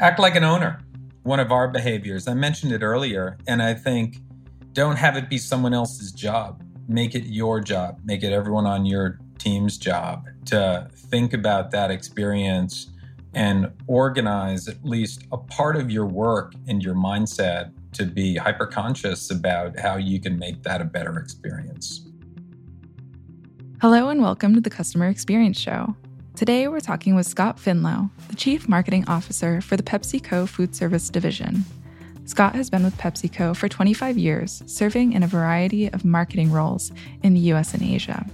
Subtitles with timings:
[0.00, 0.80] Act like an owner.
[1.24, 2.26] One of our behaviors.
[2.26, 4.16] I mentioned it earlier, and I think
[4.72, 6.62] don't have it be someone else's job.
[6.88, 8.00] Make it your job.
[8.02, 12.90] Make it everyone on your team's job to think about that experience
[13.34, 18.66] and organize at least a part of your work and your mindset to be hyper
[18.66, 22.08] conscious about how you can make that a better experience.
[23.82, 25.94] Hello, and welcome to the Customer Experience Show.
[26.40, 31.10] Today, we're talking with Scott Finlow, the Chief Marketing Officer for the PepsiCo Food Service
[31.10, 31.66] Division.
[32.24, 36.92] Scott has been with PepsiCo for 25 years, serving in a variety of marketing roles
[37.22, 38.24] in the US and Asia.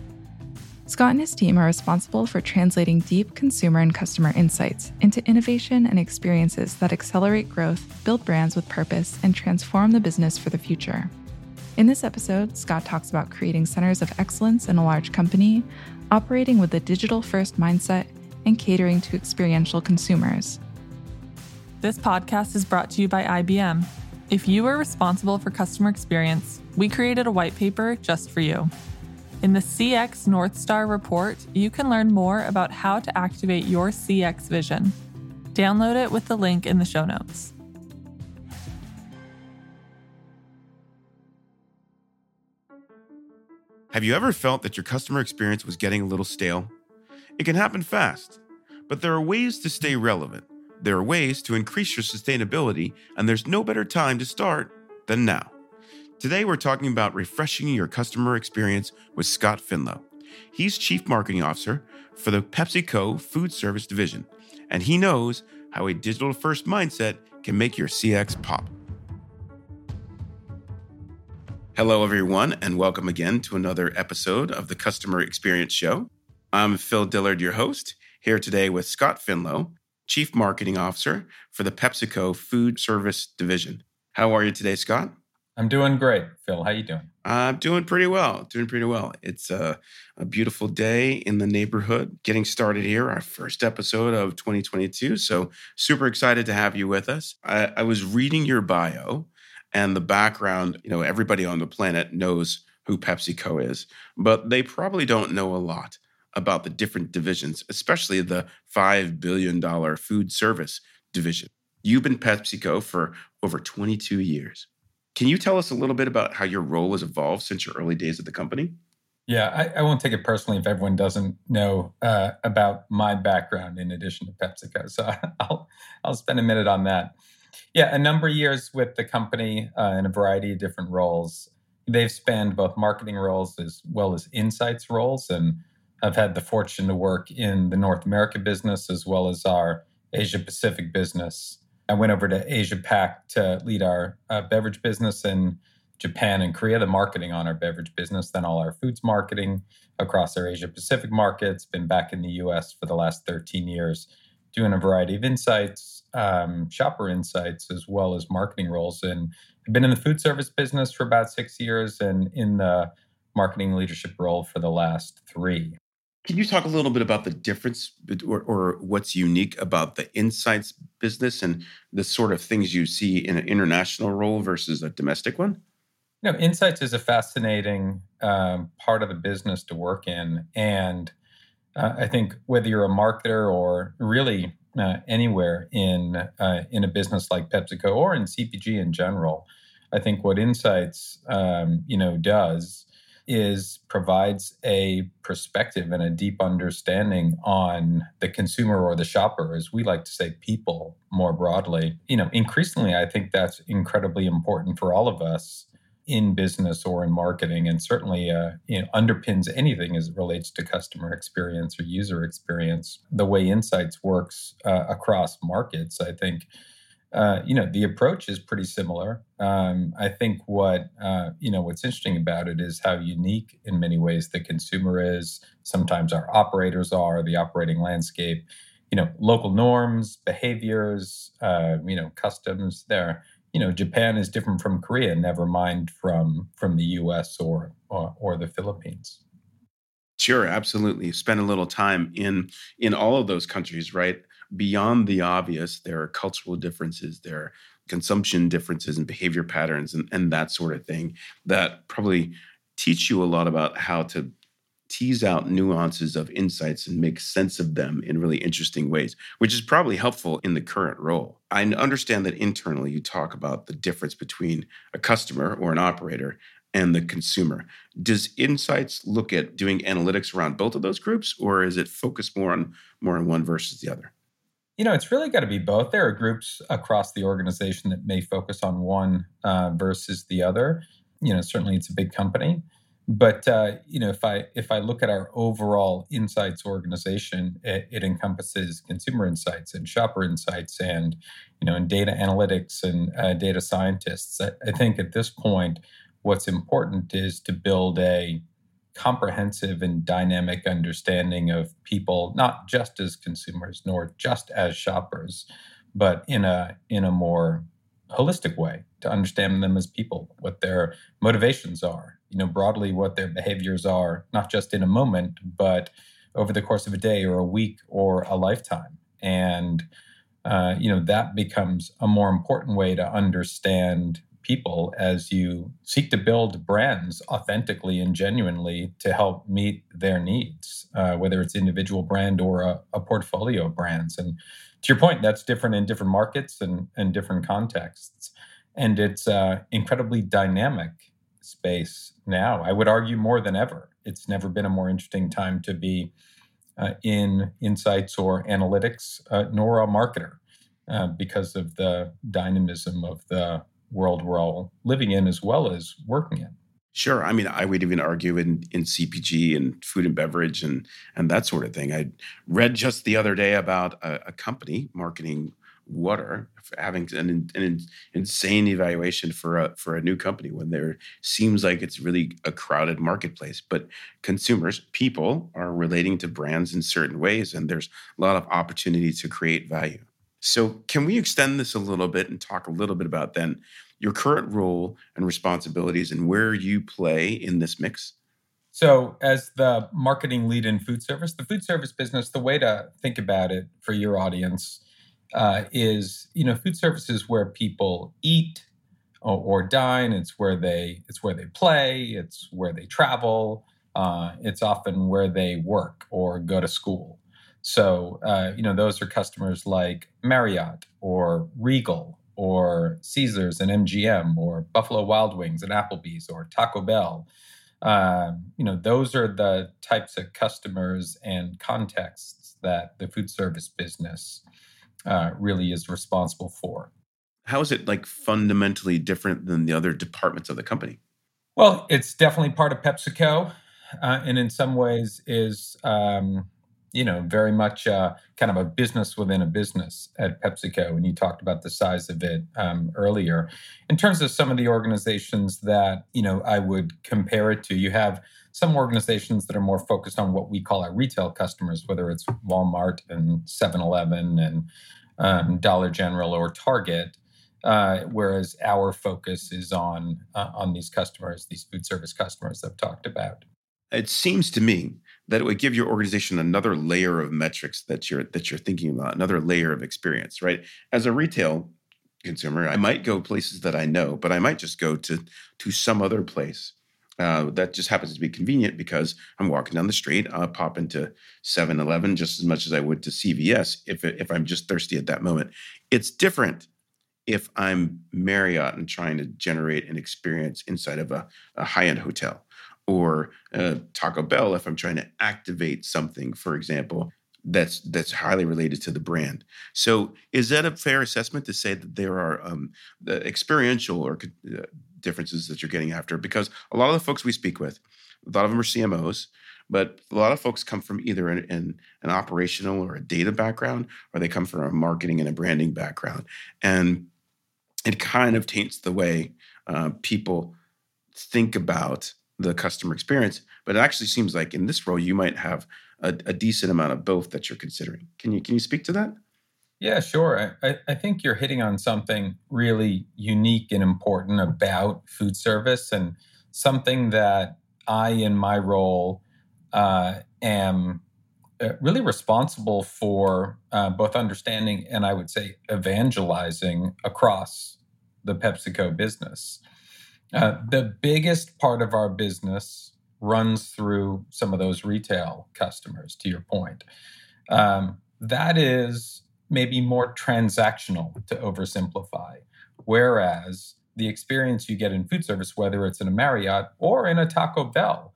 [0.87, 5.85] Scott and his team are responsible for translating deep consumer and customer insights into innovation
[5.85, 10.59] and experiences that accelerate growth, build brands with purpose, and transform the business for the
[10.59, 11.11] future.
[11.77, 15.63] In this episode, Scott talks about creating centers of excellence in a large company,
[16.10, 18.06] operating with a digital first mindset,
[18.46, 20.60] and catering to experiential consumers.
[21.80, 23.85] This podcast is brought to you by IBM.
[24.30, 28.71] If you are responsible for customer experience, we created a white paper just for you.
[29.43, 33.91] In the CX North Star report, you can learn more about how to activate your
[33.91, 34.93] CX vision.
[35.52, 37.52] Download it with the link in the show notes.
[43.97, 46.71] Have you ever felt that your customer experience was getting a little stale?
[47.39, 48.41] It can happen fast,
[48.91, 50.45] but there are ways to stay relevant.
[50.83, 54.71] There are ways to increase your sustainability, and there's no better time to start
[55.07, 55.51] than now.
[56.19, 60.03] Today, we're talking about refreshing your customer experience with Scott Finlow.
[60.53, 61.83] He's Chief Marketing Officer
[62.15, 64.27] for the PepsiCo Food Service Division,
[64.69, 68.69] and he knows how a digital first mindset can make your CX pop.
[71.77, 76.09] Hello, everyone, and welcome again to another episode of the Customer Experience Show.
[76.50, 79.72] I'm Phil Dillard, your host, here today with Scott Finlow,
[80.06, 83.82] Chief Marketing Officer for the PepsiCo Food Service Division.
[84.12, 85.12] How are you today, Scott?
[85.59, 86.65] I'm doing great, Phil.
[86.65, 87.10] How are you doing?
[87.27, 88.44] I'm doing pretty well.
[88.50, 89.12] Doing pretty well.
[89.22, 89.78] It's a,
[90.16, 92.20] a beautiful day in the neighborhood.
[92.22, 95.19] Getting started here, our first episode of 2022.
[95.19, 97.34] So super excited to have you with us.
[97.44, 99.26] I, I was reading your bio
[99.76, 104.62] and the background, you know, everybody on the planet knows who PepsiCo is, but they
[104.62, 105.98] probably don't know a lot
[106.34, 109.60] about the different divisions, especially the $5 billion
[109.98, 110.81] food service
[111.12, 111.50] division.
[111.82, 114.66] You've been PepsiCo for over 22 years.
[115.14, 117.75] Can you tell us a little bit about how your role has evolved since your
[117.75, 118.72] early days at the company?
[119.26, 123.78] Yeah, I, I won't take it personally if everyone doesn't know uh, about my background
[123.78, 124.88] in addition to PepsiCo.
[124.91, 125.69] So I'll
[126.03, 127.14] I'll spend a minute on that.
[127.76, 131.50] Yeah, a number of years with the company uh, in a variety of different roles.
[131.87, 135.28] They've spanned both marketing roles as well as insights roles.
[135.28, 135.56] And
[136.03, 139.84] I've had the fortune to work in the North America business as well as our
[140.14, 141.59] Asia Pacific business.
[141.87, 145.58] I went over to Asia Pac to lead our uh, beverage business in
[145.98, 149.60] Japan and Korea, the marketing on our beverage business, then all our foods marketing
[149.98, 151.66] across our Asia Pacific markets.
[151.66, 154.08] Been back in the US for the last 13 years,
[154.54, 159.03] doing a variety of insights, um, shopper insights as well as marketing roles.
[159.03, 159.32] And
[159.66, 162.91] I've been in the food service business for about six years and in the
[163.37, 165.76] marketing leadership role for the last three.
[166.26, 167.93] Can you talk a little bit about the difference
[168.26, 171.62] or, or, what's unique about the insights business and
[171.93, 175.60] the sort of things you see in an international role versus a domestic one?
[176.22, 180.47] You know, insights is a fascinating um, part of the business to work in.
[180.56, 181.12] And
[181.76, 186.88] uh, I think whether you're a marketer or really uh, anywhere in uh, in a
[186.88, 189.47] business like PepsiCo or in CPG in general.
[189.92, 192.87] I think what Insights um, you know does
[193.28, 199.72] is provides a perspective and a deep understanding on the consumer or the shopper, as
[199.72, 201.98] we like to say, people more broadly.
[202.08, 205.66] You know, increasingly, I think that's incredibly important for all of us
[206.06, 210.50] in business or in marketing, and certainly uh, you know, underpins anything as it relates
[210.53, 213.00] to customer experience or user experience.
[213.11, 216.47] The way Insights works uh, across markets, I think.
[217.12, 219.23] Uh, you know the approach is pretty similar.
[219.38, 223.81] Um, I think what uh, you know what's interesting about it is how unique in
[223.81, 225.41] many ways the consumer is.
[225.62, 228.44] Sometimes our operators are the operating landscape.
[228.91, 232.85] You know local norms, behaviors, uh, you know customs.
[232.88, 233.25] There
[233.56, 237.41] you know Japan is different from Korea, never mind from from the U.S.
[237.41, 239.25] or or, or the Philippines.
[240.19, 241.11] Sure, absolutely.
[241.12, 244.20] Spend a little time in in all of those countries, right?
[244.55, 247.53] Beyond the obvious, there are cultural differences, there are
[247.88, 251.17] consumption differences and behavior patterns and, and that sort of thing
[251.47, 252.35] that probably
[252.76, 254.31] teach you a lot about how to
[254.88, 259.53] tease out nuances of insights and make sense of them in really interesting ways, which
[259.53, 261.41] is probably helpful in the current role.
[261.50, 266.38] I understand that internally you talk about the difference between a customer or an operator
[266.75, 267.65] and the consumer.
[268.03, 272.37] Does Insights look at doing analytics around both of those groups, or is it focused
[272.37, 274.12] more on more on one versus the other?
[274.77, 275.91] You know, it's really got to be both.
[275.91, 280.83] There are groups across the organization that may focus on one uh, versus the other.
[281.23, 282.62] You know, certainly it's a big company,
[283.08, 287.87] but uh, you know, if I if I look at our overall insights organization, it,
[287.91, 291.14] it, encompasses consumer insights and shopper insights, and
[291.61, 294.41] you know, and data analytics and uh, data scientists.
[294.41, 295.79] I, I think at this point,
[296.23, 298.43] what's important is to build a
[298.94, 305.44] comprehensive and dynamic understanding of people not just as consumers nor just as shoppers
[305.94, 307.62] but in a in a more
[308.11, 313.17] holistic way to understand them as people what their motivations are you know broadly what
[313.17, 315.90] their behaviors are not just in a moment but
[316.34, 319.84] over the course of a day or a week or a lifetime and
[320.44, 326.08] uh, you know that becomes a more important way to understand people as you seek
[326.11, 332.02] to build brands authentically and genuinely to help meet their needs, uh, whether it's individual
[332.02, 334.17] brand or a, a, portfolio of brands.
[334.17, 334.38] And
[334.82, 338.31] to your point, that's different in different markets and, and different contexts.
[338.76, 340.93] And it's uh, incredibly dynamic
[341.46, 342.62] space now.
[342.62, 343.90] I would argue more than ever.
[344.04, 346.12] It's never been a more interesting time to be
[346.78, 350.34] uh, in insights or analytics, uh, nor a marketer.
[350.88, 353.60] Uh, because of the dynamism of the
[353.90, 356.50] world we're all living in as well as working in.
[356.93, 357.25] Sure.
[357.25, 361.28] I mean, I would even argue in, in CPG and food and beverage and and
[361.28, 361.92] that sort of thing.
[361.92, 362.10] I
[362.46, 365.54] read just the other day about a, a company marketing
[365.87, 366.49] water
[366.79, 367.81] having an, an,
[368.12, 372.53] insane evaluation for a for a new company when there seems like it's really a
[372.53, 373.62] crowded marketplace.
[373.67, 373.87] But
[374.23, 377.88] consumers, people, are relating to brands in certain ways, and there's
[378.19, 380.00] a lot of opportunity to create value.
[380.41, 383.61] So, can we extend this a little bit and talk a little bit about then
[383.99, 388.15] your current role and responsibilities and where you play in this mix?
[388.73, 392.88] So, as the marketing lead in food service, the food service business, the way to
[393.00, 394.81] think about it for your audience
[395.34, 398.64] uh, is, you know, food service is where people eat
[399.20, 400.12] or, or, dine.
[400.12, 402.05] It's where they it's where they play.
[402.05, 403.64] It's where they travel.
[403.94, 407.19] Uh, it's often where they work or go to school.
[407.62, 414.37] So, uh, you know, those are customers like Marriott or Regal or Caesars and MGM
[414.37, 417.26] or Buffalo Wild Wings and Applebee's or Taco Bell.
[417.82, 423.69] Uh, you know, those are the types of customers and contexts that the food service
[423.69, 424.43] business
[425.04, 426.90] uh, really is responsible for.
[427.44, 430.98] How is it like fundamentally different than the other departments of the company?
[431.56, 433.52] Well, it's definitely part of PepsiCo,
[434.02, 436.46] uh, and in some ways is um,
[436.96, 440.96] you know, very much uh, kind of a business within a business at PepsiCo.
[440.96, 443.50] And you talked about the size of it um, earlier.
[443.90, 447.75] In terms of some of the organizations that, you know, I would compare it to,
[447.75, 448.22] you have
[448.56, 452.25] some organizations that are more focused on what we call our retail customers, whether it's
[452.49, 454.70] Walmart and 7 Eleven and
[455.19, 457.19] um, Dollar General or Target.
[457.64, 462.79] Uh, whereas our focus is on uh, on these customers, these food service customers I've
[462.79, 463.44] talked about.
[463.93, 464.94] It seems to me
[465.29, 468.88] that it would give your organization another layer of metrics that you're that you're thinking
[468.88, 470.64] about, another layer of experience, right?
[470.93, 471.69] As a retail
[472.25, 475.23] consumer, I might go places that I know, but I might just go to
[475.59, 476.73] to some other place
[477.18, 480.26] uh, that just happens to be convenient because I'm walking down the street.
[480.32, 481.12] I'll pop into
[481.44, 485.06] 7-Eleven just as much as I would to CVS if if I'm just thirsty at
[485.06, 485.50] that moment.
[485.90, 486.68] It's different
[487.26, 491.99] if I'm Marriott and trying to generate an experience inside of a, a high end
[491.99, 492.44] hotel
[492.87, 497.12] or uh, Taco Bell if I'm trying to activate something, for example,
[497.44, 499.44] that's that's highly related to the brand.
[499.73, 504.18] So, is that a fair assessment to say that there are um, the experiential or
[504.52, 504.62] uh,
[505.00, 506.19] differences that you're getting after?
[506.19, 507.79] Because a lot of the folks we speak with,
[508.26, 509.26] a lot of them are CMOs,
[509.69, 513.33] but a lot of folks come from either an, an, an operational or a data
[513.33, 516.25] background, or they come from a marketing and a branding background,
[516.62, 517.07] and
[517.85, 519.33] it kind of taints the way
[519.67, 520.55] uh, people
[521.15, 523.41] think about the customer experience.
[523.65, 525.67] But it actually seems like in this role, you might have
[526.00, 528.09] a, a decent amount of both that you're considering.
[528.19, 529.15] Can you can you speak to that?
[529.80, 530.56] Yeah, sure.
[530.62, 536.16] I, I think you're hitting on something really unique and important about food service and
[536.50, 539.23] something that I, in my role,
[539.75, 541.02] uh, am
[541.61, 547.78] uh, really responsible for uh, both understanding and I would say evangelizing across
[548.25, 549.61] the PepsiCo business.
[550.35, 556.28] Uh, the biggest part of our business runs through some of those retail customers, to
[556.28, 556.85] your point.
[557.50, 562.37] Um, that is maybe more transactional to oversimplify.
[562.85, 567.19] Whereas the experience you get in food service, whether it's in a Marriott or in
[567.19, 568.12] a Taco Bell,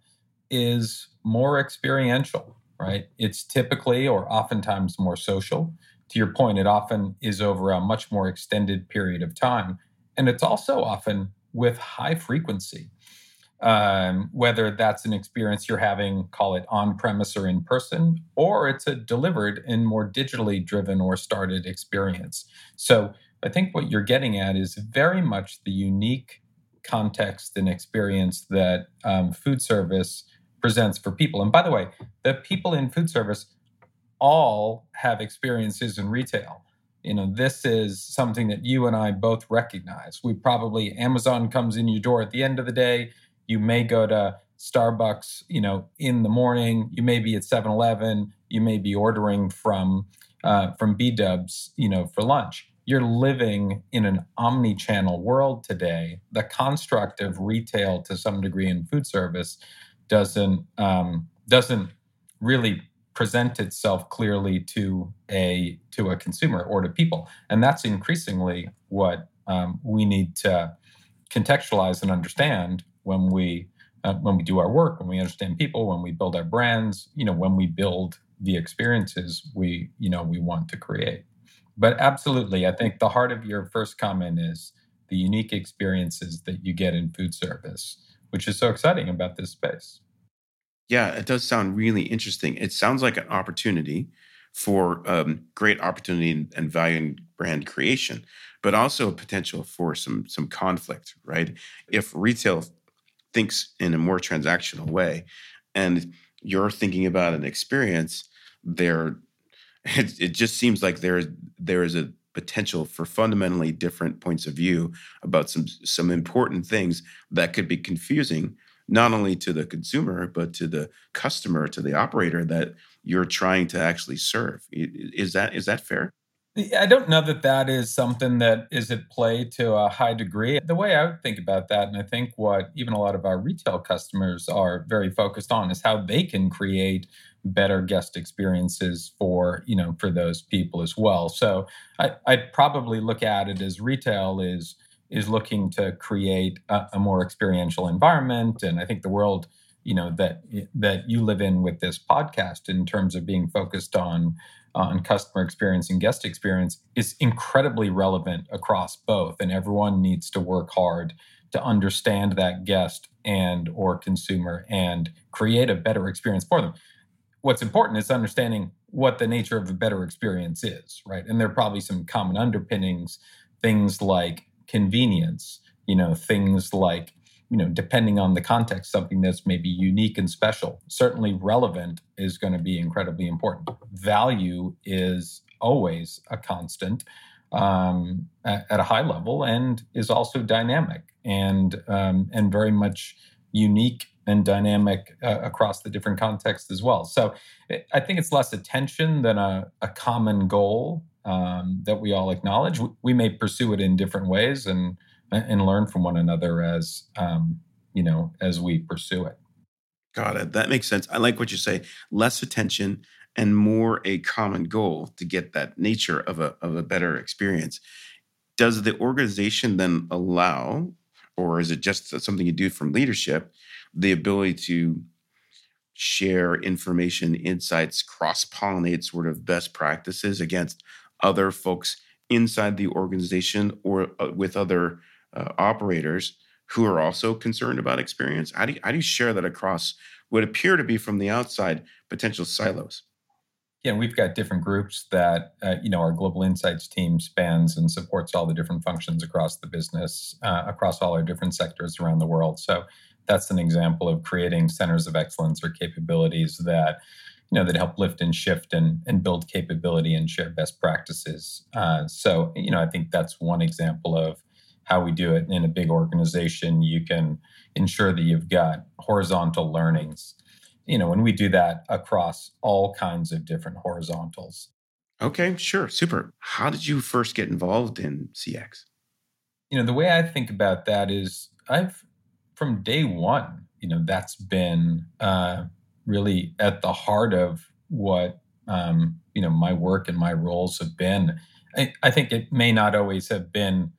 [0.51, 3.07] is more experiential, right?
[3.19, 5.73] It's typically or oftentimes more social.
[6.11, 9.79] To your point, it often is over a much more extended period of time.
[10.17, 12.91] And it's also often with high frequency.
[13.63, 18.69] Um, whether that's an experience you're having, call it on premise or in person, or
[18.69, 22.47] it's a delivered and more digitally driven or started experience.
[22.77, 23.13] So
[23.43, 26.41] I think what you're getting at is very much the unique
[26.83, 30.25] context and experience that um, food service
[30.61, 31.43] presents for people.
[31.43, 31.89] And by the way,
[32.23, 33.47] the people in food service
[34.21, 36.65] all have experiences in retail.
[37.03, 40.21] You know, this is something that you and I both recognize.
[40.23, 43.11] We probably, Amazon comes in your door at the end of the day.
[43.51, 46.89] You may go to Starbucks, you know, in the morning.
[46.93, 48.33] You may be at 7 Eleven.
[48.49, 50.07] You may be ordering from,
[50.45, 56.19] uh, from B Dubs, you know, for lunch you're living in an omni-channel world today.
[56.33, 59.59] The construct of retail, to some degree, in food service,
[60.09, 61.91] doesn't um, doesn't
[62.41, 62.83] really
[63.15, 69.29] present itself clearly to a to a consumer or to people, and that's increasingly what
[69.47, 70.77] um, we need to
[71.31, 73.69] contextualize and understand when we
[74.05, 77.09] uh, when we do our work, when we understand people, when we build our brands,
[77.15, 81.25] you know, when we build the experiences we you know we want to create.
[81.77, 84.73] But absolutely, I think the heart of your first comment is
[85.09, 89.51] the unique experiences that you get in food service which is so exciting about this
[89.51, 90.01] space.
[90.89, 92.57] Yeah, it does sound really interesting.
[92.57, 94.09] It sounds like an opportunity
[94.53, 98.25] for um, great opportunity and value and brand creation,
[98.63, 101.55] but also a potential for some some conflict, right?
[101.93, 102.65] If retail
[103.33, 105.25] thinks in a more transactional way,
[105.75, 108.29] and you're thinking about an experience,
[108.65, 109.17] there,
[109.85, 111.23] it, it just seems like there
[111.59, 117.03] there is a potential for fundamentally different points of view about some some important things
[117.31, 118.57] that could be confusing
[118.89, 123.67] not only to the consumer but to the customer to the operator that you're trying
[123.67, 124.63] to actually serve.
[124.73, 126.13] Is that is that fair
[126.57, 130.59] I don't know that that is something that is at play to a high degree.
[130.65, 133.25] The way I would think about that, and I think what even a lot of
[133.25, 137.07] our retail customers are very focused on, is how they can create
[137.45, 141.29] better guest experiences for you know for those people as well.
[141.29, 141.69] So
[142.01, 144.75] I, I'd probably look at it as retail is
[145.09, 149.47] is looking to create a, a more experiential environment, and I think the world
[149.85, 150.43] you know that
[150.75, 154.35] that you live in with this podcast in terms of being focused on
[154.75, 160.31] Uh, on customer experience and guest experience is incredibly relevant across both and everyone needs
[160.31, 161.13] to work hard
[161.51, 166.73] to understand that guest and or consumer and create a better experience for them
[167.43, 171.25] what's important is understanding what the nature of a better experience is, right?
[171.27, 173.19] And there are probably some common underpinnings,
[173.63, 177.13] things like convenience, you know, things like,
[177.51, 180.81] you know, depending on the context, something that's maybe unique and special.
[180.87, 183.69] Certainly relevant is going to be incredibly important.
[183.93, 187.05] Value is always a constant
[187.53, 193.17] um, at, at, a high level and is also dynamic and um, and very much
[193.51, 197.05] unique and dynamic uh, across the different contexts as well.
[197.05, 197.35] So
[197.93, 202.79] I think it's less attention than a, a common goal um, that we all acknowledge.
[202.79, 204.97] We, we, may pursue it in different ways and
[205.33, 207.61] and learn from one another as um,
[207.95, 209.39] you know as we pursue it.
[210.15, 210.53] Got it.
[210.53, 211.07] That makes sense.
[211.11, 211.83] I like what you say.
[212.11, 213.05] Less attention
[213.37, 217.81] and more a common goal to get that nature of a of a better experience.
[218.57, 220.93] Does the organization then allow,
[221.37, 223.55] or is it just something you do from leadership?
[223.95, 225.03] the ability to
[225.95, 230.83] share information, insights, cross pollinate sort of best practices against
[231.23, 235.01] other folks inside the organization or uh, with other
[235.35, 236.37] uh, operators
[236.71, 238.53] who are also concerned about experience?
[238.53, 239.95] How do, you, how do you share that across
[240.29, 243.03] what appear to be from the outside potential silos?
[243.83, 247.91] Yeah, we've got different groups that, uh, you know, our global insights team spans and
[247.91, 252.19] supports all the different functions across the business, uh, across all our different sectors around
[252.19, 252.61] the world.
[252.61, 252.85] So
[253.27, 256.99] that's an example of creating centers of excellence or capabilities that
[257.51, 261.65] you know that help lift and shift and, and build capability and share best practices
[261.75, 264.41] uh, so you know i think that's one example of
[264.85, 265.47] how we do it.
[265.49, 267.39] In a big organization you can
[267.77, 270.35] ensure that you've got horizontal learnings.
[270.87, 274.69] You know and we do that across all kinds of different horizontals.
[275.23, 276.33] Okay sure super.
[276.39, 278.85] How did you first get involved in cx
[279.71, 282.05] you know the way i think about that is i've
[282.55, 285.65] from day one you know that's been uh,
[286.07, 290.97] really at the heart of what um, you know my work and my roles have
[290.97, 291.41] been.
[291.77, 293.93] I, I think it may not always have been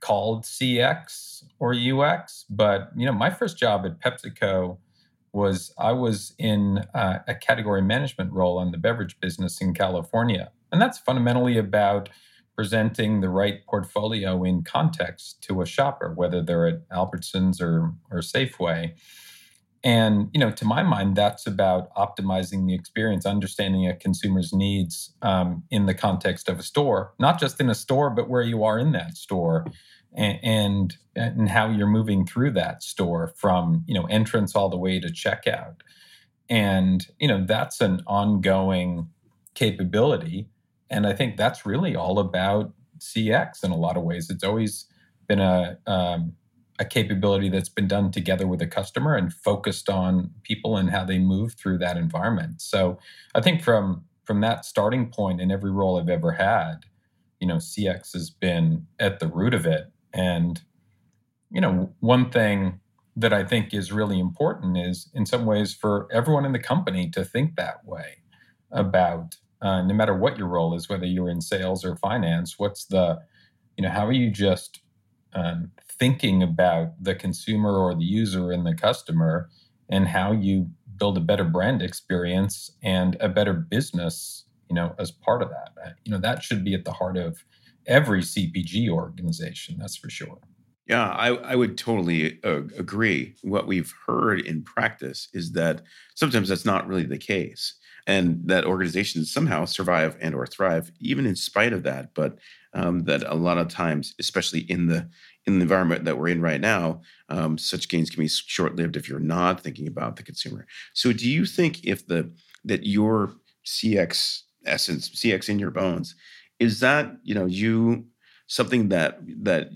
[0.00, 4.78] called CX or UX, but you know my first job at PepsiCo
[5.32, 10.50] was I was in uh, a category management role on the beverage business in California,
[10.72, 12.08] and that's fundamentally about
[12.56, 18.20] presenting the right portfolio in context to a shopper, whether they're at Albertsons or, or
[18.20, 18.94] Safeway.
[19.86, 25.14] And you know, to my mind, that's about optimizing the experience, understanding a consumer's needs
[25.22, 28.64] um, in the context of a store, not just in a store, but where you
[28.64, 29.64] are in that store,
[30.12, 34.76] and, and and how you're moving through that store from you know entrance all the
[34.76, 35.76] way to checkout.
[36.48, 39.08] And you know, that's an ongoing
[39.54, 40.48] capability
[40.90, 44.30] and I think that's really all about CX in a lot of ways.
[44.30, 44.86] It's always
[45.26, 46.34] been a um,
[46.78, 51.04] a capability that's been done together with a customer and focused on people and how
[51.04, 52.60] they move through that environment.
[52.60, 52.98] So
[53.34, 56.78] I think from from that starting point in every role I've ever had,
[57.38, 59.92] you know, CX has been at the root of it.
[60.12, 60.60] And
[61.50, 62.80] you know, one thing
[63.16, 67.08] that I think is really important is in some ways for everyone in the company
[67.10, 68.18] to think that way
[68.72, 72.84] about uh, no matter what your role is, whether you're in sales or finance, what's
[72.84, 73.18] the,
[73.76, 74.80] you know, how are you just
[75.34, 79.48] um, thinking about the consumer or the user and the customer
[79.88, 85.10] and how you build a better brand experience and a better business, you know, as
[85.10, 85.94] part of that.
[86.04, 87.44] You know, that should be at the heart of
[87.86, 90.38] every CPG organization, that's for sure.
[90.88, 93.34] Yeah, I, I would totally uh, agree.
[93.42, 95.82] What we've heard in practice is that
[96.14, 97.74] sometimes that's not really the case
[98.06, 102.38] and that organizations somehow survive and or thrive even in spite of that but
[102.76, 105.08] um, that a lot of times especially in the
[105.46, 109.08] in the environment that we're in right now um, such gains can be short-lived if
[109.08, 110.66] you're not thinking about the consumer.
[110.92, 112.30] So do you think if the
[112.64, 113.32] that your
[113.64, 116.14] cx essence cx in your bones
[116.58, 118.06] is that you know you
[118.46, 119.70] something that that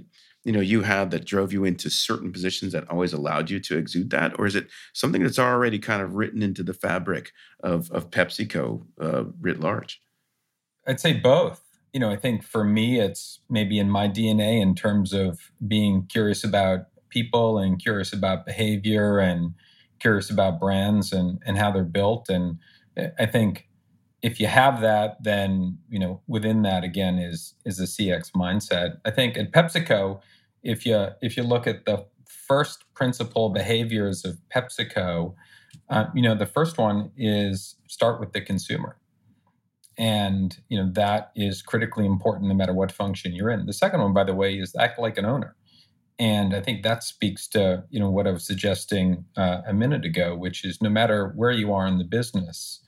[0.45, 3.77] you know you had that drove you into certain positions that always allowed you to
[3.77, 4.39] exude that?
[4.39, 7.33] Or is it something that's already kind of written into the fabric
[7.63, 10.01] of of pepsico uh, writ large?
[10.87, 14.75] I'd say both you know i think for me it's maybe in my dna in
[14.75, 19.55] terms of being curious about people and curious about behavior and
[19.99, 22.59] curious about brands and and how they're built and
[23.19, 23.69] i think
[24.23, 28.99] if you have that, then you know within that again is is a CX mindset.
[29.05, 30.21] I think at PepsiCo,
[30.63, 35.35] if you if you look at the first principal behaviors of PepsiCo,
[35.89, 38.97] uh, you know the first one is start with the consumer,
[40.01, 43.67] and you know that is critically important no matter what function you're in.
[43.67, 45.55] The second one, by the way, is act like an owner.
[46.19, 50.05] And I think that speaks to you know what I was suggesting uh, a minute
[50.07, 52.81] ago, which is no matter where you are in the business,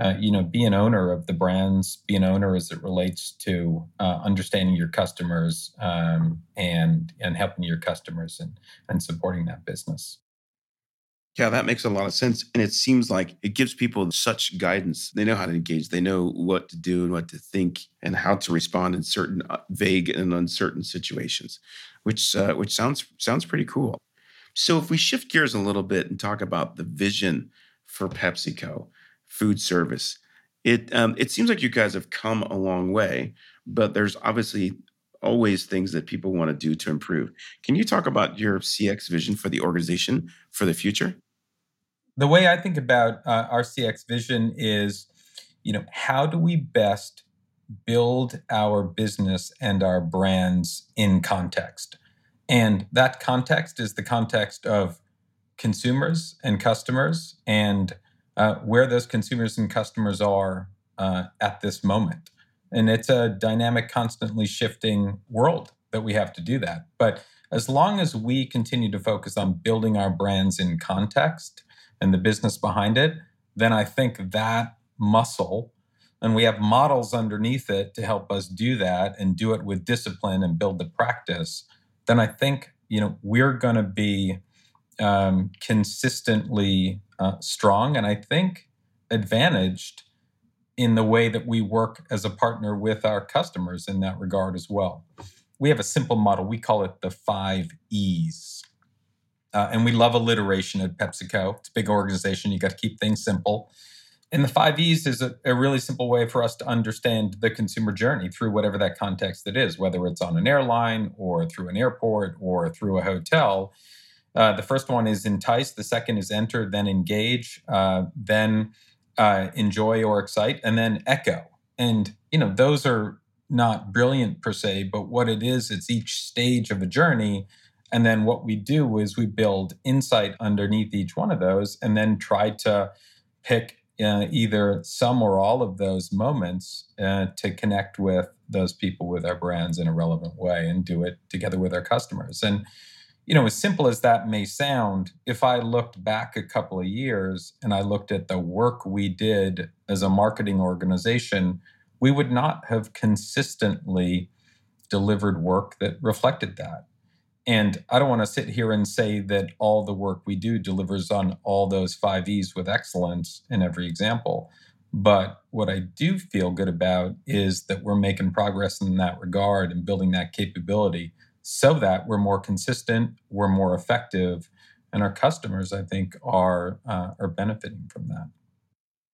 [0.00, 3.30] uh, you know, be an owner of the brands, be an owner as it relates
[3.30, 9.64] to uh, understanding your customers um, and and helping your customers and and supporting that
[9.64, 10.18] business.
[11.38, 14.56] Yeah, that makes a lot of sense, and it seems like it gives people such
[14.56, 15.10] guidance.
[15.10, 18.16] They know how to engage, they know what to do and what to think, and
[18.16, 21.60] how to respond in certain uh, vague and uncertain situations,
[22.04, 23.98] which uh, which sounds sounds pretty cool.
[24.54, 27.50] So, if we shift gears a little bit and talk about the vision
[27.86, 28.88] for PepsiCo,
[29.26, 30.18] food service.
[30.64, 33.34] It um, it seems like you guys have come a long way,
[33.66, 34.72] but there's obviously
[35.22, 37.32] always things that people want to do to improve.
[37.62, 41.16] Can you talk about your CX vision for the organization for the future?
[42.16, 45.06] The way I think about uh, our CX vision is,
[45.62, 47.24] you know, how do we best
[47.84, 51.98] build our business and our brands in context?
[52.48, 54.98] And that context is the context of
[55.58, 57.94] consumers and customers and
[58.36, 62.30] uh, where those consumers and customers are uh, at this moment.
[62.72, 66.86] And it's a dynamic, constantly shifting world that we have to do that.
[66.98, 71.62] But as long as we continue to focus on building our brands in context
[72.00, 73.14] and the business behind it,
[73.54, 75.72] then I think that muscle,
[76.20, 79.84] and we have models underneath it to help us do that and do it with
[79.84, 81.64] discipline and build the practice,
[82.06, 84.38] then I think you know we're going to be
[85.00, 88.68] um, consistently uh, strong and I think
[89.10, 90.02] advantaged
[90.76, 94.54] in the way that we work as a partner with our customers in that regard
[94.54, 95.04] as well.
[95.58, 96.44] We have a simple model.
[96.44, 98.62] We call it the five E's.
[99.56, 101.56] Uh, and we love alliteration at PepsiCo.
[101.58, 102.52] It's a big organization.
[102.52, 103.70] You got to keep things simple.
[104.30, 107.48] And the five E's is a, a, really simple way for us to understand the
[107.48, 111.70] consumer journey through whatever that context it is, whether it's on an airline or through
[111.70, 113.72] an airport or through a hotel
[114.34, 118.72] Uh, the first one is entice, the second is enter, then engage, uh, then
[119.16, 121.38] uh, enjoy or excite, and then echo.
[121.78, 126.10] And you know those are not brilliant per se, but what it is, it's each
[126.20, 127.46] stage of a journey.
[127.92, 131.96] And then what we do is we build insight underneath each one of those, and
[131.96, 132.90] then try to
[133.42, 139.08] pick uh, either some or all of those moments uh, to connect with those people
[139.08, 142.42] with our brands in a relevant way and do it together with our customers.
[142.42, 142.66] And,
[143.24, 146.86] you know, as simple as that may sound, if I looked back a couple of
[146.86, 151.60] years and I looked at the work we did as a marketing organization,
[151.98, 154.30] we would not have consistently
[154.90, 156.86] delivered work that reflected that.
[157.46, 160.58] And I don't want to sit here and say that all the work we do
[160.58, 164.50] delivers on all those five E's with excellence in every example.
[164.92, 169.70] But what I do feel good about is that we're making progress in that regard
[169.70, 174.48] and building that capability so that we're more consistent, we're more effective,
[174.92, 178.30] and our customers, I think, are uh, are benefiting from that.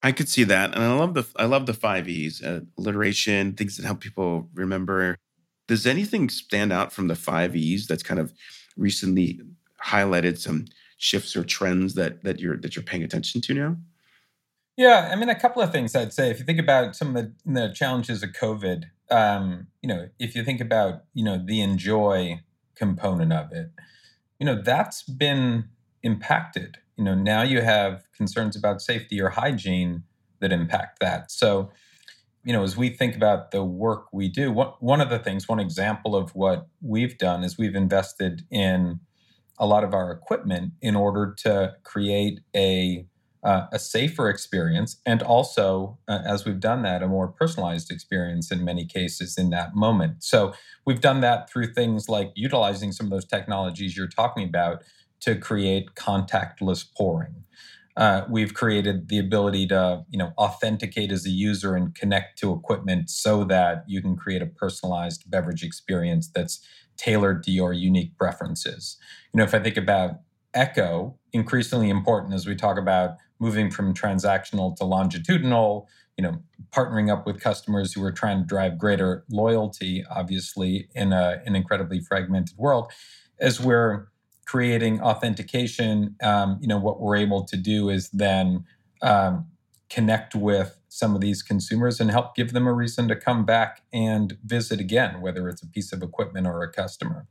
[0.03, 3.55] I could see that, and I love the I love the five E's: uh, alliteration,
[3.55, 5.19] things that help people remember
[5.73, 8.31] does anything stand out from the five E's that's kind of
[8.77, 9.41] recently
[9.83, 10.67] highlighted some
[10.99, 13.79] shifts or trends that that you're that you're paying attention to now?
[14.77, 16.31] Yeah, I mean, a couple of things I'd say.
[16.31, 20.37] If you think about some of the, the challenges of COVID, um, you know, if
[20.37, 22.43] you think about you know the enjoy
[22.75, 23.71] component of it,
[24.39, 25.71] you know, that's been
[26.03, 26.77] impacted.
[26.99, 30.03] You know, now you have concerns about safety or hygiene
[30.41, 31.31] that impact that.
[31.31, 31.71] So
[32.45, 35.61] you know, as we think about the work we do, one of the things, one
[35.61, 39.01] example of what we've done is we've invested in
[39.59, 43.07] a lot of our equipment in order to create a
[43.45, 48.53] uh, a safer experience, and also, uh, as we've done that, a more personalized experience
[48.53, 50.23] in many cases in that moment.
[50.23, 50.55] So
[50.87, 54.85] we've done that through things like utilizing some of those technologies you're talking about
[55.23, 57.43] to create contactless pouring
[57.97, 62.53] uh, we've created the ability to you know authenticate as a user and connect to
[62.53, 66.61] equipment so that you can create a personalized beverage experience that's
[66.97, 68.97] tailored to your unique preferences.
[69.33, 70.21] You know if i think about
[70.55, 77.11] echo increasingly important as we talk about moving from transactional to longitudinal you know partnering
[77.11, 82.01] up with customers who are trying to drive greater loyalty obviously in a, an incredibly
[82.01, 82.93] fragmented world
[83.41, 84.09] as we're
[84.47, 88.65] creating authentication, um, you know, what we're able to do is then
[89.03, 89.47] um,
[89.89, 93.83] connect with some of these consumers and help give them a reason to come back
[93.93, 97.27] and visit again, whether it's a piece of equipment or a customer.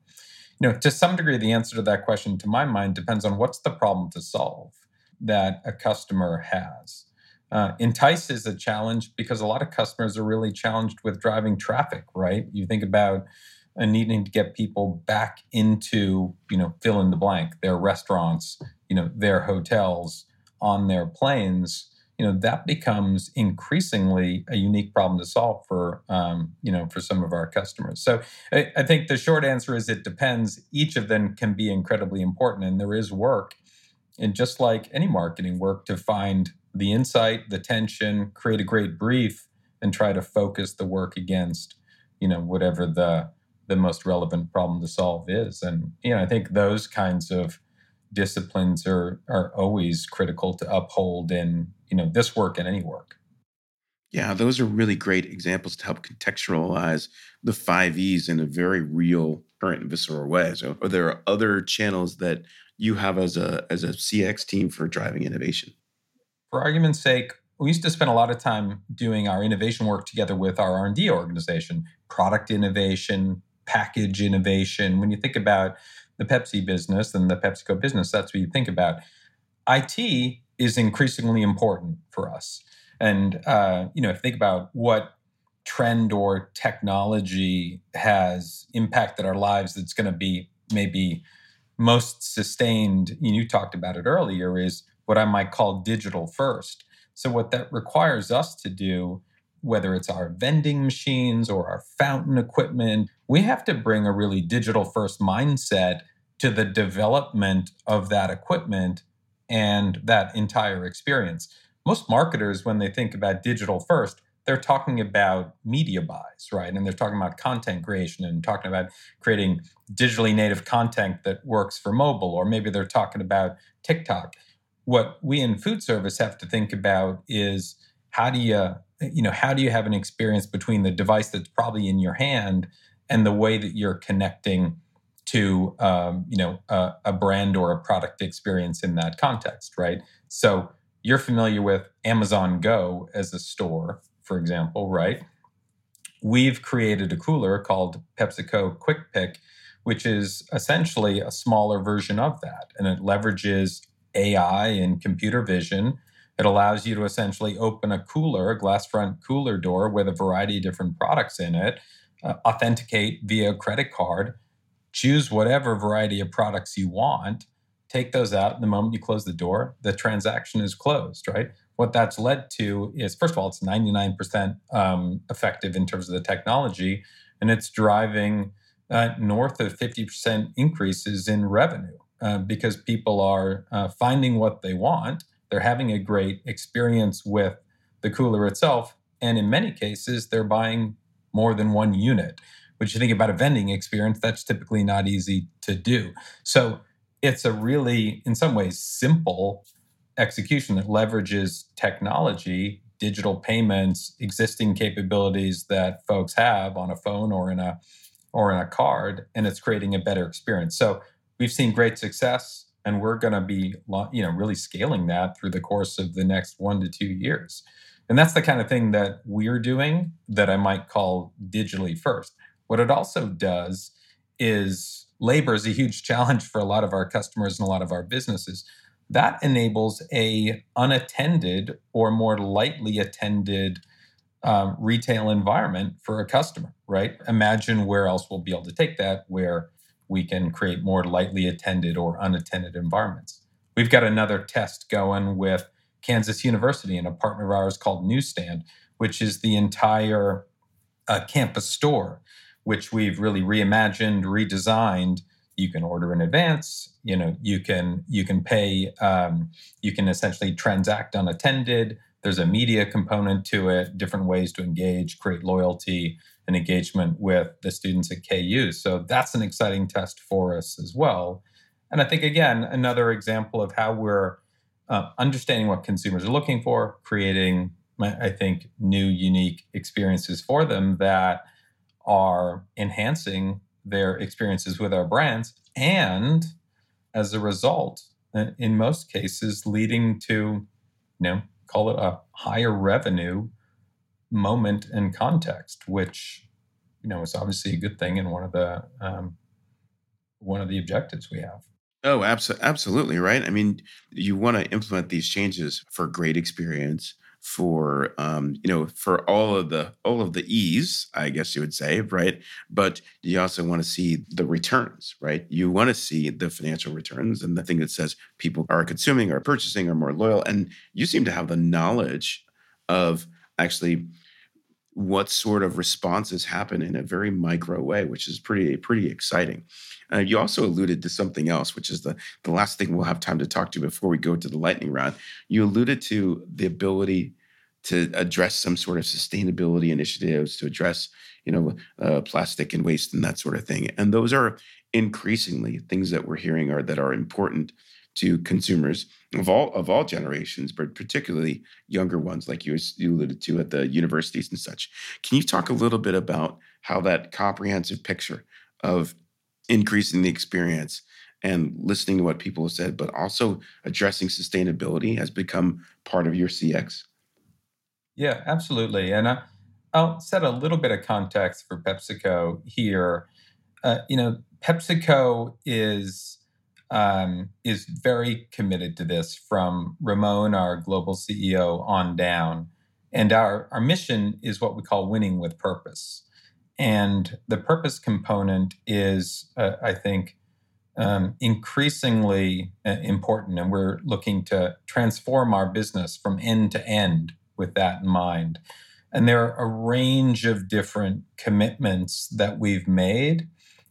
[0.60, 3.38] You know, to some degree, the answer to that question, to my mind, depends on
[3.38, 4.74] what's the problem to solve
[5.20, 7.06] that a customer has.
[7.52, 11.58] Uh, entice is a challenge because a lot of customers are really challenged with driving
[11.58, 12.46] traffic, right?
[12.54, 13.26] You think about
[13.76, 18.60] and needing to get people back into, you know, fill in the blank, their restaurants,
[18.90, 20.26] you know, their hotels,
[20.62, 26.54] on their planes, you know, that becomes increasingly a unique problem to solve for, um,
[26.62, 28.00] you know, for some of our customers.
[28.00, 28.22] So
[28.54, 30.62] I, I think the short answer is it depends.
[30.72, 33.56] Each of them can be incredibly important, and there is work,
[34.20, 39.00] and just like any marketing work, to find the insight, the tension, create a great
[39.00, 39.48] brief,
[39.82, 41.74] and try to focus the work against,
[42.20, 43.32] you know, whatever the
[43.72, 45.64] the most relevant problem to solve is.
[45.64, 47.60] And you know, I think those kinds of
[48.14, 53.16] disciplines are are always critical to uphold in you know this work and any work.
[54.12, 57.08] Yeah, those are really great examples to help contextualize
[57.42, 60.54] the five E's in a very real, current, and visceral way.
[60.54, 62.42] So, are there other channels that
[62.78, 65.74] you have as a as a CX team for driving innovation?
[66.50, 70.06] For argument's sake, we used to spend a lot of time doing our innovation work
[70.06, 75.00] together with our R&D organization, product innovation, package innovation.
[75.00, 75.76] When you think about
[76.18, 79.02] the Pepsi business and the PepsiCo business, that's what you think about.
[79.68, 82.64] IT is increasingly important for us.
[83.00, 85.16] And, uh, you know, if you think about what
[85.66, 91.24] trend or technology has impacted our lives that's going to be maybe
[91.78, 96.84] most sustained, you talked about it earlier, is what I might call digital first.
[97.14, 99.22] So, what that requires us to do
[99.62, 104.42] whether it's our vending machines or our fountain equipment, we have to bring a really
[104.42, 106.02] digital first mindset
[106.38, 109.04] to the development of that equipment
[109.48, 111.48] and that entire experience.
[111.86, 116.74] Most marketers, when they think about digital first, they're talking about media buys, right?
[116.74, 118.88] And they're talking about content creation and talking about
[119.22, 119.62] creating
[119.94, 124.36] digitally native content that works for mobile, or maybe they're talking about TikTok.
[124.84, 127.78] What we in food service have to think about is
[128.10, 131.48] how do you you know how do you have an experience between the device that's
[131.48, 132.68] probably in your hand
[133.12, 134.78] and the way that you're connecting
[135.28, 140.02] to um, you know a, a brand or a product experience in that context, right?
[140.30, 140.72] So
[141.04, 145.22] you're familiar with Amazon Go as a store, for example, right?
[146.24, 149.40] We've created a cooler called PepsiCo Quick Pick,
[149.84, 152.72] which is essentially a smaller version of that.
[152.78, 153.82] And it leverages
[154.16, 155.98] AI and computer vision.
[156.38, 160.12] It allows you to essentially open a cooler, a glass front cooler door with a
[160.14, 161.80] variety of different products in it,
[162.24, 164.36] uh, authenticate via credit card,
[164.92, 167.46] choose whatever variety of products you want,
[167.90, 168.54] take those out.
[168.54, 171.50] And the moment you close the door, the transaction is closed, right?
[171.76, 176.14] What that's led to is, first of all, it's 99% um, effective in terms of
[176.14, 177.04] the technology,
[177.40, 178.52] and it's driving
[178.90, 184.74] uh, north of 50% increases in revenue uh, because people are uh, finding what they
[184.74, 185.24] want.
[185.50, 187.56] They're having a great experience with
[188.02, 188.96] the cooler itself.
[189.22, 190.98] And in many cases, they're buying
[191.34, 192.40] more than one unit,
[192.78, 196.14] which you think about a vending experience, that's typically not easy to do.
[196.44, 196.80] So
[197.22, 199.66] it's a really, in some ways, simple
[200.18, 207.52] execution that leverages technology, digital payments, existing capabilities that folks have on a phone or
[207.52, 207.80] in a
[208.34, 210.78] or in a card, and it's creating a better experience.
[210.78, 211.02] So
[211.38, 213.76] we've seen great success, and we're going to be,
[214.14, 217.64] you know, really scaling that through the course of the next one to two years.
[218.12, 222.36] And that's the kind of thing that we're doing that I might call digitally first.
[222.68, 223.92] What it also does
[224.38, 227.82] is labor is a huge challenge for a lot of our customers and a lot
[227.82, 228.66] of our businesses.
[229.10, 233.80] That enables a unattended or more lightly attended
[234.44, 237.14] um, retail environment for a customer, right?
[237.30, 239.70] Imagine where else we'll be able to take that, where
[240.10, 243.40] we can create more lightly attended or unattended environments.
[243.78, 245.70] We've got another test going with
[246.02, 248.64] Kansas University and a partner of ours called Newsstand,
[248.98, 250.46] which is the entire
[251.08, 252.22] uh, campus store,
[252.64, 255.22] which we've really reimagined, redesigned.
[255.58, 256.96] You can order in advance.
[257.04, 258.94] You know, you can you can pay.
[259.02, 264.64] Um, you can essentially transact unattended there's a media component to it, different ways to
[264.64, 268.72] engage, create loyalty and engagement with the students at KU.
[268.72, 271.44] So that's an exciting test for us as well.
[271.92, 274.38] And I think, again, another example of how we're
[274.92, 280.98] uh, understanding what consumers are looking for, creating, I think, new, unique experiences for them
[280.98, 281.46] that
[282.06, 285.54] are enhancing their experiences with our brands.
[285.78, 286.46] And
[287.14, 288.02] as a result,
[288.58, 290.68] in most cases, leading to, you
[291.20, 293.48] know, call it a higher revenue
[294.30, 296.48] moment and context, which
[297.02, 299.38] you know is obviously a good thing and one of the um,
[300.40, 301.64] one of the objectives we have.
[302.04, 303.44] Oh, abso- absolutely right.
[303.44, 308.86] I mean, you want to implement these changes for great experience, for um, you know
[308.96, 313.02] for all of the all of the E's i guess you would say right but
[313.24, 317.42] you also want to see the returns right you want to see the financial returns
[317.42, 321.08] and the thing that says people are consuming or purchasing or more loyal and you
[321.08, 322.46] seem to have the knowledge
[322.90, 323.26] of
[323.58, 324.06] actually
[324.94, 329.64] what sort of responses happen in a very micro way, which is pretty pretty exciting.
[330.12, 333.20] Uh, you also alluded to something else, which is the the last thing we'll have
[333.20, 335.16] time to talk to before we go to the lightning round.
[335.48, 337.34] You alluded to the ability
[337.84, 341.10] to address some sort of sustainability initiatives, to address
[341.46, 344.58] you know uh, plastic and waste and that sort of thing, and those are
[344.94, 347.72] increasingly things that we're hearing are that are important
[348.16, 353.60] to consumers of all of all generations, but particularly younger ones, like you, alluded to
[353.60, 354.90] at the universities and such.
[355.24, 358.44] Can you talk a little bit about how that comprehensive picture
[358.84, 359.16] of
[359.70, 361.02] increasing the experience
[361.44, 366.36] and listening to what people have said, but also addressing sustainability has become part of
[366.36, 367.04] your CX?
[368.16, 369.12] Yeah, absolutely.
[369.12, 369.42] And I,
[369.94, 373.28] will set a little bit of context for PepsiCo here.
[373.84, 376.38] Uh, you know, PepsiCo is
[376.92, 382.68] um, is very committed to this from Ramon, our global CEO, on down.
[383.14, 386.24] And our, our mission is what we call winning with purpose.
[386.78, 390.38] And the purpose component is, uh, I think,
[390.98, 393.58] um, increasingly uh, important.
[393.58, 398.60] And we're looking to transform our business from end to end with that in mind.
[399.14, 403.48] And there are a range of different commitments that we've made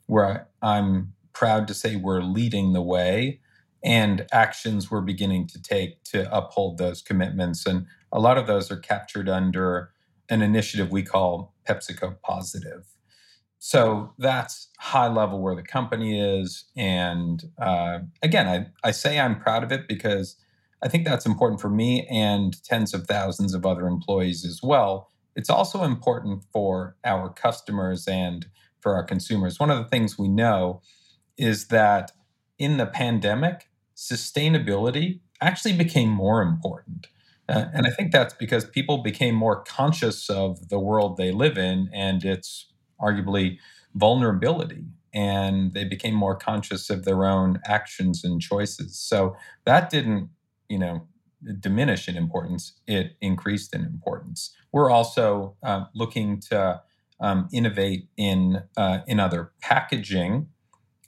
[0.06, 3.40] where I'm proud to say we're leading the way
[3.83, 7.64] and actions we're beginning to take to uphold those commitments.
[7.64, 9.90] And a lot of those are captured under
[10.29, 12.85] an initiative we call PepsiCo Positive.
[13.59, 16.66] So that's high level where the company is.
[16.76, 20.37] And uh, again, I, I say I'm proud of it because
[20.83, 25.09] I think that's important for me and tens of thousands of other employees as well.
[25.37, 28.44] It's also important for our customers and
[28.81, 29.59] for our consumers.
[29.59, 30.83] One of the things we know
[31.40, 32.12] is that
[32.59, 37.07] in the pandemic, sustainability actually became more important.
[37.48, 41.57] Uh, and I think that's because people became more conscious of the world they live
[41.57, 43.57] in and its arguably
[43.94, 44.85] vulnerability.
[45.14, 48.98] And they became more conscious of their own actions and choices.
[48.98, 50.29] So that didn't,
[50.68, 51.09] you know,
[51.59, 54.55] diminish in importance, it increased in importance.
[54.72, 56.83] We're also uh, looking to
[57.18, 60.48] um, innovate in, uh, in other packaging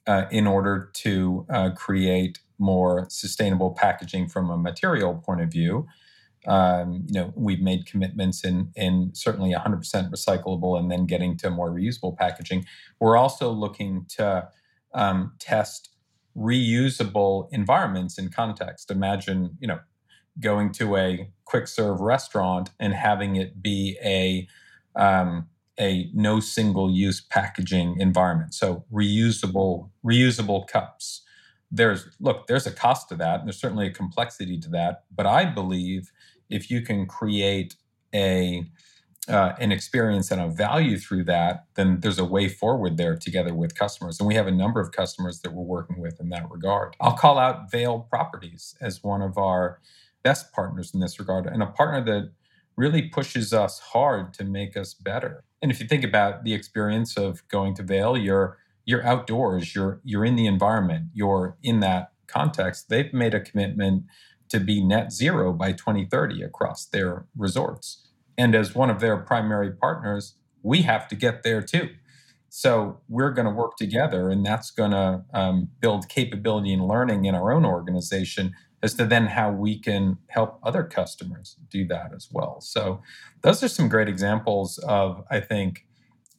[0.07, 5.87] uh, in order to uh, create more sustainable packaging from a material point of view.
[6.47, 11.51] Um, you know, we've made commitments in in certainly 100% recyclable, and then getting to
[11.51, 12.65] more reusable packaging.
[12.99, 14.49] We're also looking to
[14.93, 15.91] um, test
[16.37, 18.91] reusable environments in context.
[18.91, 19.81] Imagine, you know,
[20.41, 24.49] going to a quick serve restaurant and having it be a
[24.97, 28.55] um, a no single use packaging environment.
[28.55, 31.23] So reusable reusable cups.
[31.71, 35.05] There's look, there's a cost to that, and there's certainly a complexity to that.
[35.15, 36.13] But I believe
[36.51, 37.77] if you can create
[38.15, 38.65] a
[39.29, 43.55] uh, an experience and a value through that, then there's a way forward there together
[43.55, 44.19] with customers.
[44.19, 46.97] And we have a number of customers that we're working with in that regard.
[47.01, 49.81] I'll call out Vail Properties as one of our
[50.25, 52.33] best partners in this regard and a partner that
[52.77, 55.45] really pushes us hard to make us better.
[55.63, 60.01] And if you think about the experience of going to Vail, you're you're outdoors, you're
[60.05, 62.89] you're in the environment, you're in that context.
[62.89, 64.05] They've made a commitment
[64.49, 68.09] to be net zero by 2030 across their resorts.
[68.37, 71.91] And as one of their primary partners, we have to get there too.
[72.49, 77.25] So we're going to work together, and that's going to um, build capability and learning
[77.25, 82.13] in our own organization as to then how we can help other customers do that
[82.15, 82.61] as well.
[82.61, 83.01] So,
[83.43, 85.87] those are some great examples of, I think,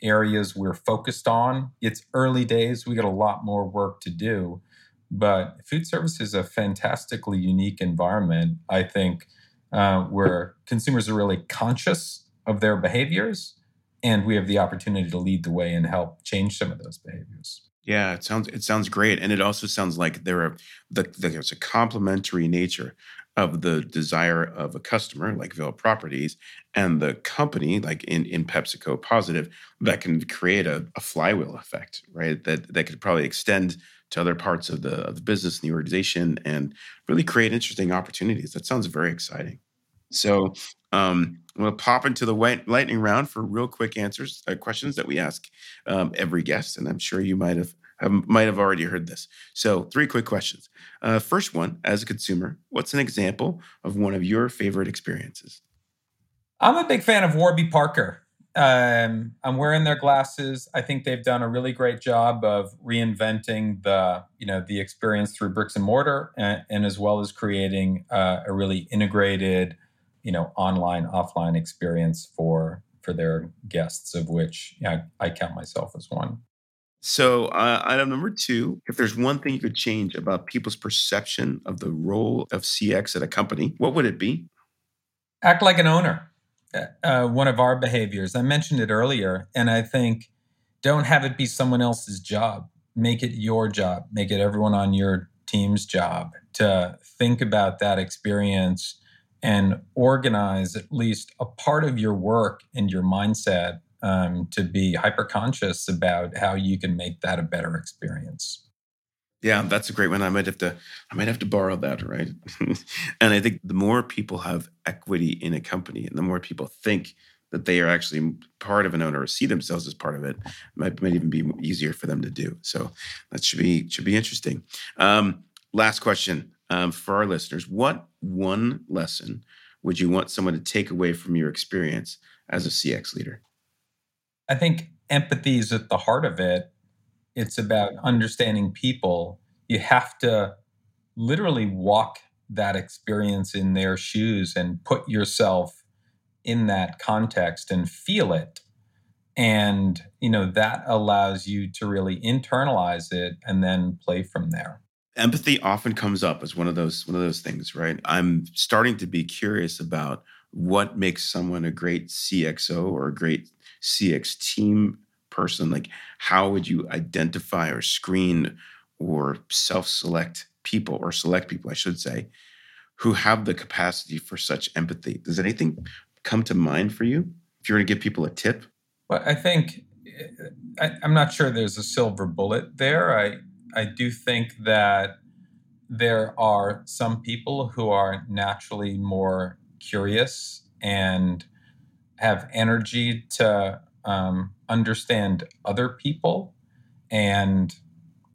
[0.02, 1.72] areas we're focused on.
[1.82, 4.62] It's early days, we got a lot more work to do,
[5.10, 9.28] but food service is a fantastically unique environment, I think,
[9.72, 13.56] uh, where consumers are really conscious of their behaviors.
[14.04, 16.98] And we have the opportunity to lead the way and help change some of those
[16.98, 17.62] behaviors.
[17.86, 20.56] Yeah, it sounds it sounds great, and it also sounds like there are
[20.90, 22.96] the, there's a complementary nature
[23.36, 26.38] of the desire of a customer like Vail Properties
[26.76, 29.50] and the company like in in PepsiCo Positive
[29.82, 32.42] that can create a, a flywheel effect, right?
[32.46, 33.78] That that could probably extend
[34.12, 36.74] to other parts of the of the business and the organization and
[37.10, 38.54] really create interesting opportunities.
[38.54, 39.60] That sounds very exciting.
[40.16, 40.54] So
[40.92, 45.20] um, to pop into the lightning round for real quick answers, uh, questions that we
[45.20, 45.48] ask
[45.88, 49.28] um, every guest, and I'm sure you might have, have, might have already heard this.
[49.54, 50.70] So, three quick questions.
[51.02, 55.62] Uh, first one, as a consumer, what's an example of one of your favorite experiences?
[56.60, 58.20] I'm a big fan of Warby Parker.
[58.56, 60.68] Um, I'm wearing their glasses.
[60.76, 65.36] I think they've done a really great job of reinventing the, you know, the experience
[65.36, 69.76] through bricks and mortar, and, and as well as creating uh, a really integrated
[70.24, 75.94] you know online offline experience for for their guests of which yeah, I count myself
[75.96, 76.40] as one.
[77.02, 81.62] So, uh, item number two if there's one thing you could change about people's perception
[81.66, 84.46] of the role of CX at a company, what would it be?
[85.44, 86.32] Act like an owner.
[86.74, 88.36] Uh, uh, one of our behaviors.
[88.36, 90.30] I mentioned it earlier, and I think
[90.82, 92.70] don't have it be someone else's job.
[92.96, 94.06] Make it your job.
[94.12, 99.00] Make it everyone on your team's job to think about that experience
[99.44, 104.94] and organize at least a part of your work and your mindset um, to be
[104.94, 108.68] hyper conscious about how you can make that a better experience.
[109.42, 110.22] Yeah, that's a great one.
[110.22, 110.76] I might have to,
[111.12, 112.30] I might have to borrow that, right?
[113.20, 116.68] and I think the more people have equity in a company, and the more people
[116.68, 117.14] think
[117.52, 120.38] that they are actually part of an owner or see themselves as part of it,
[120.76, 122.58] might, might even be easier for them to do.
[122.62, 122.92] So
[123.32, 124.64] that should be should be interesting.
[124.98, 129.44] Um, last question: um, for our listeners, what one lesson
[129.84, 132.18] would you want someone to take away from your experience
[132.50, 133.44] as a CX leader?
[134.50, 136.72] I think empathy is at the heart of it.
[137.36, 139.40] It's about understanding people.
[139.68, 140.56] You have to
[141.16, 142.18] literally walk
[142.50, 145.84] that experience in their shoes and put yourself
[146.44, 148.62] in that context and feel it
[149.36, 154.83] and you know that allows you to really internalize it and then play from there
[155.16, 158.00] empathy often comes up as one of those one of those things right?
[158.06, 163.50] I'm starting to be curious about what makes someone a great cxo or a great
[163.82, 165.00] cx team
[165.30, 165.70] person.
[165.70, 168.58] Like how would you identify or screen
[169.00, 172.28] or self-select people or select people i should say
[172.96, 175.16] who have the capacity for such empathy?
[175.26, 175.86] Does anything
[176.24, 177.28] come to mind for you?
[177.62, 178.66] If you were to give people a tip?
[179.10, 180.50] Well i think eh,
[180.80, 183.18] I, i'm not sure there's a silver bullet there.
[183.18, 183.38] I
[183.76, 185.18] I do think that
[185.90, 191.46] there are some people who are naturally more curious and
[192.18, 196.54] have energy to um, understand other people.
[197.12, 197.76] And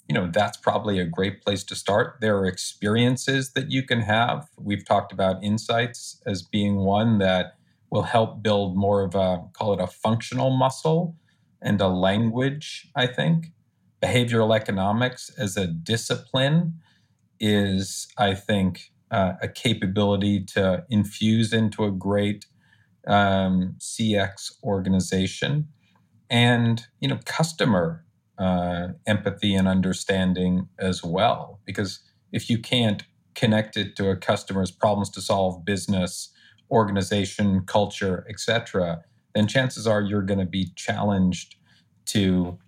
[0.09, 2.17] you know that's probably a great place to start.
[2.21, 4.49] There are experiences that you can have.
[4.57, 7.59] We've talked about insights as being one that
[7.91, 11.17] will help build more of a call it a functional muscle
[11.61, 13.53] and a language i think
[14.03, 16.75] behavioral economics as a discipline
[17.41, 22.47] is i think uh, a capability to infuse into a great
[23.07, 25.69] um, cx organization
[26.31, 28.05] and you know customer
[28.39, 31.61] uh, empathy and understanding as well.
[31.65, 32.01] Because
[32.33, 33.03] if you can't
[33.35, 36.31] connect it to a customer's problems to solve, business,
[36.71, 39.03] organization, culture, etc.,
[39.35, 41.57] then chances are you're going to be challenged
[42.07, 42.59] to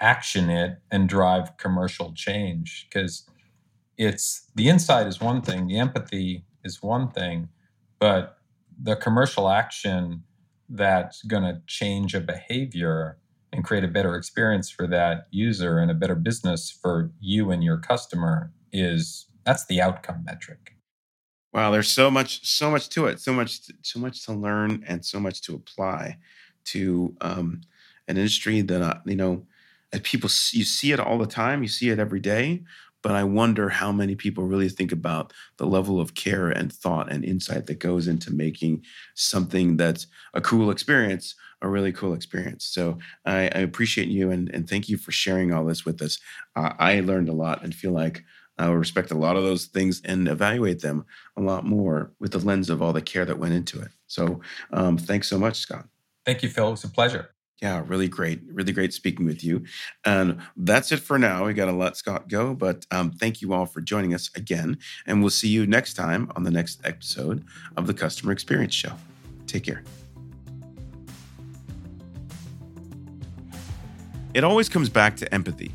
[0.00, 3.28] action it and drive commercial change because
[3.98, 7.48] it's the insight is one thing the empathy is one thing
[7.98, 8.38] but
[8.82, 10.22] the commercial action
[10.70, 13.18] that's going to change a behavior
[13.52, 17.64] and create a better experience for that user and a better business for you and
[17.64, 20.76] your customer is that's the outcome metric.
[21.52, 25.04] Wow there's so much so much to it so much so much to learn and
[25.04, 26.16] so much to apply
[26.66, 27.62] to um,
[28.06, 29.44] an industry that uh, you know
[29.98, 32.62] people you see it all the time you see it every day
[33.02, 37.10] but I wonder how many people really think about the level of care and thought
[37.10, 38.84] and insight that goes into making
[39.14, 42.64] something that's a cool experience a really cool experience.
[42.64, 46.18] So I, I appreciate you and, and thank you for sharing all this with us.
[46.56, 48.24] Uh, I learned a lot and feel like
[48.58, 51.04] I will respect a lot of those things and evaluate them
[51.36, 53.90] a lot more with the lens of all the care that went into it.
[54.06, 54.40] So
[54.72, 55.86] um, thanks so much, Scott.
[56.26, 56.68] Thank you, Phil.
[56.68, 57.30] It was a pleasure.
[57.62, 58.40] Yeah, really great.
[58.50, 59.64] Really great speaking with you.
[60.06, 61.44] And that's it for now.
[61.44, 64.78] We got to let Scott go, but um, thank you all for joining us again.
[65.06, 67.44] And we'll see you next time on the next episode
[67.76, 68.92] of the Customer Experience Show.
[69.46, 69.82] Take care.
[74.32, 75.72] It always comes back to empathy,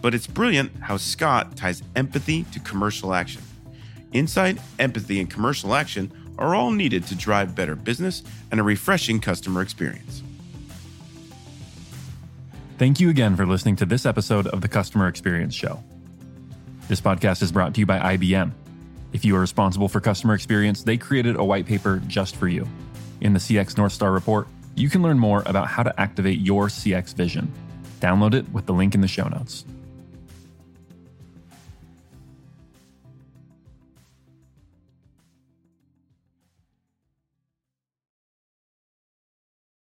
[0.00, 3.42] but it's brilliant how Scott ties empathy to commercial action.
[4.12, 9.20] Insight, empathy, and commercial action are all needed to drive better business and a refreshing
[9.20, 10.22] customer experience.
[12.80, 15.84] Thank you again for listening to this episode of the Customer Experience Show.
[16.88, 18.52] This podcast is brought to you by IBM.
[19.12, 22.66] If you are responsible for customer experience, they created a white paper just for you.
[23.20, 26.68] In the CX North Star report, you can learn more about how to activate your
[26.68, 27.52] CX vision.
[28.00, 29.66] Download it with the link in the show notes.